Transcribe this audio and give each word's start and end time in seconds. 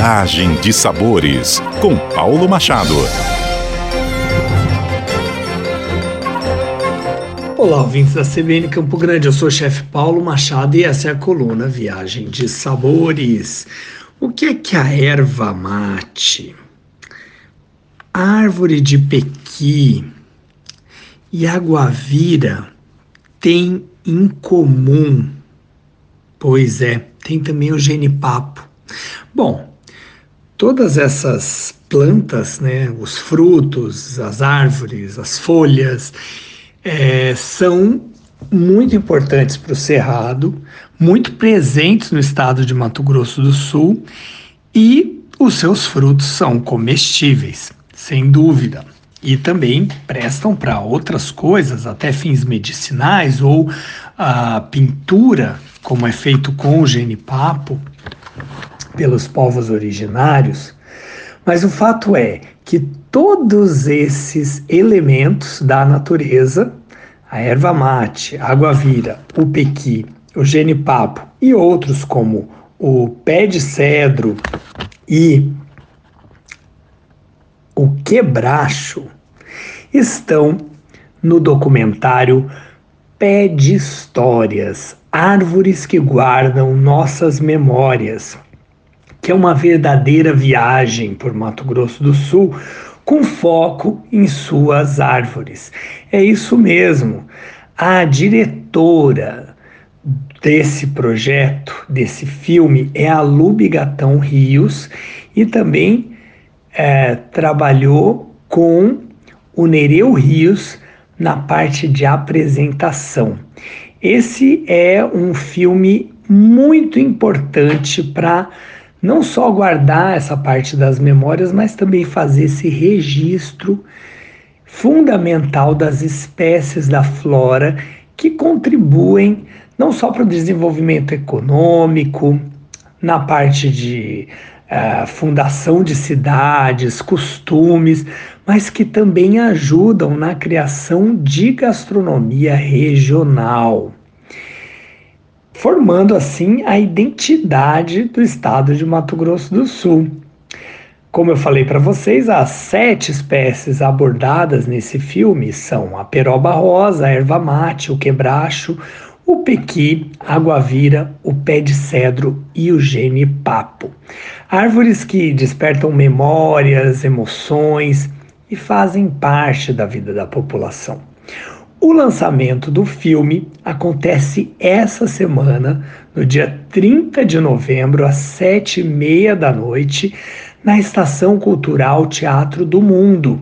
Viagem 0.00 0.54
de 0.62 0.72
Sabores, 0.72 1.60
com 1.78 1.94
Paulo 2.14 2.48
Machado. 2.48 2.94
Olá, 7.58 7.82
ouvintes 7.82 8.14
da 8.14 8.22
CBN 8.22 8.68
Campo 8.68 8.96
Grande. 8.96 9.28
Eu 9.28 9.32
sou 9.34 9.48
o 9.48 9.50
chefe 9.50 9.82
Paulo 9.92 10.24
Machado 10.24 10.74
e 10.74 10.84
essa 10.84 11.08
é 11.08 11.10
a 11.10 11.14
coluna 11.14 11.68
Viagem 11.68 12.30
de 12.30 12.48
Sabores. 12.48 13.66
O 14.18 14.30
que 14.30 14.46
é 14.46 14.54
que 14.54 14.74
a 14.74 14.90
erva 14.90 15.52
mate, 15.52 16.56
árvore 18.14 18.80
de 18.80 18.96
pequi 18.96 20.02
e 21.30 21.46
aguavira 21.46 22.68
têm 23.38 23.84
em 24.06 24.28
comum? 24.28 25.28
Pois 26.38 26.80
é, 26.80 27.06
tem 27.22 27.38
também 27.38 27.70
o 27.70 27.78
genipapo. 27.78 28.66
Bom, 29.34 29.69
todas 30.60 30.98
essas 30.98 31.74
plantas, 31.88 32.60
né, 32.60 32.90
os 33.00 33.16
frutos, 33.16 34.20
as 34.20 34.42
árvores, 34.42 35.18
as 35.18 35.38
folhas, 35.38 36.12
é, 36.84 37.34
são 37.34 37.98
muito 38.52 38.94
importantes 38.94 39.56
para 39.56 39.72
o 39.72 39.76
cerrado, 39.76 40.60
muito 40.98 41.32
presentes 41.32 42.10
no 42.10 42.18
estado 42.18 42.66
de 42.66 42.74
Mato 42.74 43.02
Grosso 43.02 43.40
do 43.40 43.54
Sul 43.54 44.04
e 44.74 45.24
os 45.38 45.54
seus 45.54 45.86
frutos 45.86 46.26
são 46.26 46.60
comestíveis, 46.60 47.72
sem 47.94 48.30
dúvida. 48.30 48.84
E 49.22 49.38
também 49.38 49.88
prestam 50.06 50.54
para 50.54 50.78
outras 50.78 51.30
coisas, 51.30 51.86
até 51.86 52.12
fins 52.12 52.44
medicinais 52.44 53.40
ou 53.40 53.70
a 54.16 54.60
pintura, 54.60 55.58
como 55.82 56.06
é 56.06 56.12
feito 56.12 56.52
com 56.52 56.82
o 56.82 56.86
genipapo, 56.86 57.80
pelos 58.96 59.26
povos 59.26 59.70
originários, 59.70 60.74
mas 61.44 61.64
o 61.64 61.68
fato 61.68 62.14
é 62.16 62.40
que 62.64 62.80
todos 63.10 63.86
esses 63.86 64.62
elementos 64.68 65.62
da 65.62 65.84
natureza, 65.84 66.72
a 67.30 67.40
erva 67.40 67.72
mate, 67.72 68.36
a 68.36 68.48
água-vira, 68.48 69.20
o 69.36 69.46
pequi, 69.46 70.06
o 70.34 70.44
genipapo 70.44 71.26
e 71.40 71.54
outros 71.54 72.04
como 72.04 72.48
o 72.78 73.08
pé 73.08 73.46
de 73.46 73.60
cedro 73.60 74.36
e 75.08 75.52
o 77.74 77.90
quebracho, 78.04 79.06
estão 79.92 80.58
no 81.22 81.40
documentário 81.40 82.50
Pé 83.18 83.48
de 83.48 83.74
Histórias, 83.74 84.96
Árvores 85.12 85.84
que 85.84 85.98
Guardam 85.98 86.74
Nossas 86.74 87.38
Memórias, 87.38 88.38
que 89.20 89.30
é 89.30 89.34
uma 89.34 89.54
verdadeira 89.54 90.32
viagem 90.32 91.14
por 91.14 91.32
Mato 91.32 91.64
Grosso 91.64 92.02
do 92.02 92.14
Sul 92.14 92.54
com 93.04 93.24
foco 93.24 94.06
em 94.12 94.26
suas 94.26 95.00
árvores. 95.00 95.72
É 96.12 96.22
isso 96.22 96.56
mesmo. 96.56 97.26
A 97.76 98.04
diretora 98.04 99.56
desse 100.42 100.86
projeto, 100.86 101.84
desse 101.88 102.24
filme, 102.24 102.90
é 102.94 103.08
a 103.08 103.20
Lubi 103.20 103.68
Gatão 103.68 104.18
Rios 104.18 104.88
e 105.34 105.44
também 105.44 106.12
é, 106.72 107.14
trabalhou 107.14 108.34
com 108.48 108.98
o 109.54 109.66
Nereu 109.66 110.12
Rios 110.12 110.78
na 111.18 111.36
parte 111.36 111.86
de 111.86 112.06
apresentação. 112.06 113.38
Esse 114.00 114.64
é 114.66 115.04
um 115.04 115.34
filme 115.34 116.14
muito 116.28 116.98
importante 116.98 118.02
para 118.02 118.48
não 119.02 119.22
só 119.22 119.50
guardar 119.50 120.16
essa 120.16 120.36
parte 120.36 120.76
das 120.76 120.98
memórias, 120.98 121.52
mas 121.52 121.74
também 121.74 122.04
fazer 122.04 122.44
esse 122.44 122.68
registro 122.68 123.84
fundamental 124.64 125.74
das 125.74 126.02
espécies 126.02 126.88
da 126.88 127.02
flora 127.02 127.76
que 128.16 128.30
contribuem 128.30 129.46
não 129.78 129.92
só 129.92 130.10
para 130.10 130.22
o 130.22 130.26
desenvolvimento 130.26 131.12
econômico, 131.12 132.38
na 133.00 133.18
parte 133.18 133.70
de 133.70 134.28
uh, 134.70 135.06
fundação 135.06 135.82
de 135.82 135.94
cidades, 135.94 137.00
costumes, 137.00 138.04
mas 138.46 138.68
que 138.68 138.84
também 138.84 139.38
ajudam 139.38 140.16
na 140.16 140.34
criação 140.34 141.16
de 141.16 141.52
gastronomia 141.52 142.54
regional 142.54 143.92
formando 145.80 146.14
assim 146.14 146.62
a 146.64 146.78
identidade 146.78 148.04
do 148.04 148.20
estado 148.20 148.76
de 148.76 148.84
Mato 148.84 149.16
Grosso 149.16 149.54
do 149.54 149.66
Sul. 149.66 150.08
Como 151.10 151.30
eu 151.30 151.38
falei 151.38 151.64
para 151.64 151.78
vocês, 151.78 152.28
as 152.28 152.50
sete 152.50 153.10
espécies 153.10 153.80
abordadas 153.80 154.66
nesse 154.66 154.98
filme 154.98 155.54
são 155.54 155.98
a 155.98 156.04
peroba 156.04 156.52
rosa, 156.52 157.06
a 157.06 157.08
erva 157.08 157.38
mate, 157.38 157.90
o 157.90 157.96
quebracho, 157.96 158.76
o 159.24 159.38
pequi, 159.38 160.12
a 160.20 160.34
água-vira, 160.34 161.14
o 161.22 161.32
pé 161.32 161.62
de 161.62 161.72
cedro 161.72 162.44
e 162.54 162.70
o 162.70 162.78
genipapo. 162.78 163.90
Árvores 164.50 165.02
que 165.02 165.32
despertam 165.32 165.90
memórias, 165.90 167.04
emoções 167.04 168.10
e 168.50 168.54
fazem 168.54 169.08
parte 169.08 169.72
da 169.72 169.86
vida 169.86 170.12
da 170.12 170.26
população. 170.26 171.00
O 171.82 171.94
lançamento 171.94 172.70
do 172.70 172.84
filme 172.84 173.48
acontece 173.64 174.52
essa 174.60 175.06
semana, 175.06 175.82
no 176.14 176.26
dia 176.26 176.60
30 176.68 177.24
de 177.24 177.40
novembro, 177.40 178.04
às 178.04 178.16
sete 178.16 178.82
e 178.82 178.84
meia 178.84 179.34
da 179.34 179.50
noite, 179.50 180.14
na 180.62 180.78
Estação 180.78 181.38
Cultural 181.38 182.06
Teatro 182.06 182.66
do 182.66 182.82
Mundo. 182.82 183.40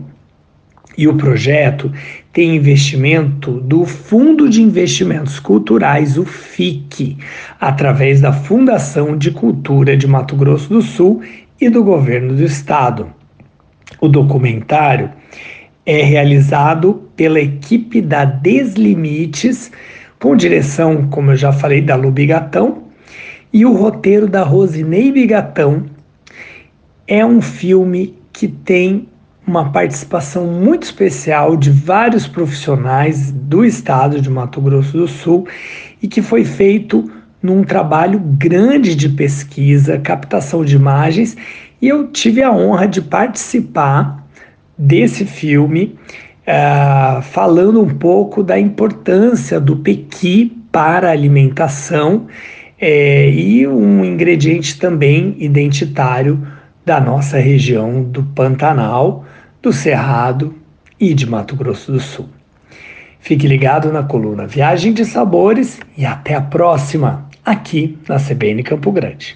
E 0.97 1.05
o 1.05 1.15
projeto 1.15 1.91
tem 2.31 2.55
investimento 2.55 3.59
do 3.59 3.83
Fundo 3.83 4.47
de 4.47 4.61
Investimentos 4.61 5.37
Culturais, 5.37 6.17
o 6.17 6.23
FIC, 6.23 7.17
através 7.59 8.21
da 8.21 8.31
Fundação 8.31 9.17
de 9.17 9.31
Cultura 9.31 9.97
de 9.97 10.07
Mato 10.07 10.37
Grosso 10.37 10.69
do 10.69 10.81
Sul 10.81 11.21
e 11.59 11.69
do 11.69 11.83
Governo 11.83 12.33
do 12.33 12.43
Estado. 12.45 13.07
O 13.99 14.07
documentário 14.07 15.11
é 15.85 16.01
realizado 16.03 17.09
pela 17.15 17.39
equipe 17.39 18.01
da 18.01 18.25
Deslimites, 18.25 19.71
com 20.19 20.35
direção, 20.35 21.07
como 21.09 21.31
eu 21.31 21.35
já 21.35 21.51
falei, 21.51 21.81
da 21.81 21.95
Lu 21.95 22.11
Bigatão, 22.11 22.83
e 23.51 23.65
o 23.65 23.73
roteiro 23.73 24.27
da 24.27 24.43
Rosinei 24.43 25.11
Bigatão. 25.11 25.85
É 27.07 27.25
um 27.25 27.41
filme 27.41 28.15
que 28.31 28.47
tem 28.47 29.07
uma 29.47 29.71
participação 29.71 30.45
muito 30.45 30.83
especial 30.83 31.57
de 31.57 31.71
vários 31.71 32.27
profissionais 32.27 33.31
do 33.31 33.65
estado 33.65 34.21
de 34.21 34.29
Mato 34.29 34.61
Grosso 34.61 34.95
do 34.95 35.07
Sul 35.07 35.47
e 36.01 36.07
que 36.07 36.21
foi 36.21 36.45
feito 36.45 37.11
num 37.41 37.63
trabalho 37.63 38.19
grande 38.19 38.93
de 38.93 39.09
pesquisa, 39.09 39.97
captação 39.97 40.63
de 40.63 40.75
imagens, 40.75 41.35
e 41.81 41.87
eu 41.87 42.07
tive 42.07 42.43
a 42.43 42.51
honra 42.51 42.87
de 42.87 43.01
participar 43.01 44.28
desse 44.79 45.25
filme, 45.25 45.99
uh, 46.47 47.21
falando 47.21 47.81
um 47.81 47.89
pouco 47.89 48.41
da 48.41 48.57
importância 48.57 49.59
do 49.59 49.75
pequi 49.75 50.57
para 50.71 51.09
a 51.09 51.11
alimentação 51.11 52.27
é, 52.79 53.29
e 53.29 53.67
um 53.67 54.05
ingrediente 54.05 54.79
também 54.79 55.35
identitário 55.37 56.47
da 56.85 57.01
nossa 57.01 57.37
região 57.37 58.01
do 58.01 58.23
Pantanal, 58.23 59.25
do 59.61 59.73
Cerrado 59.73 60.55
e 60.97 61.13
de 61.13 61.27
Mato 61.27 61.57
Grosso 61.57 61.91
do 61.91 61.99
Sul. 61.99 62.29
Fique 63.19 63.47
ligado 63.47 63.91
na 63.91 64.01
coluna 64.01 64.47
Viagem 64.47 64.93
de 64.93 65.03
Sabores 65.03 65.77
e 65.97 66.05
até 66.05 66.35
a 66.35 66.41
próxima, 66.41 67.27
aqui 67.43 67.97
na 68.07 68.17
CBN 68.17 68.63
Campo 68.63 68.91
Grande. 68.93 69.35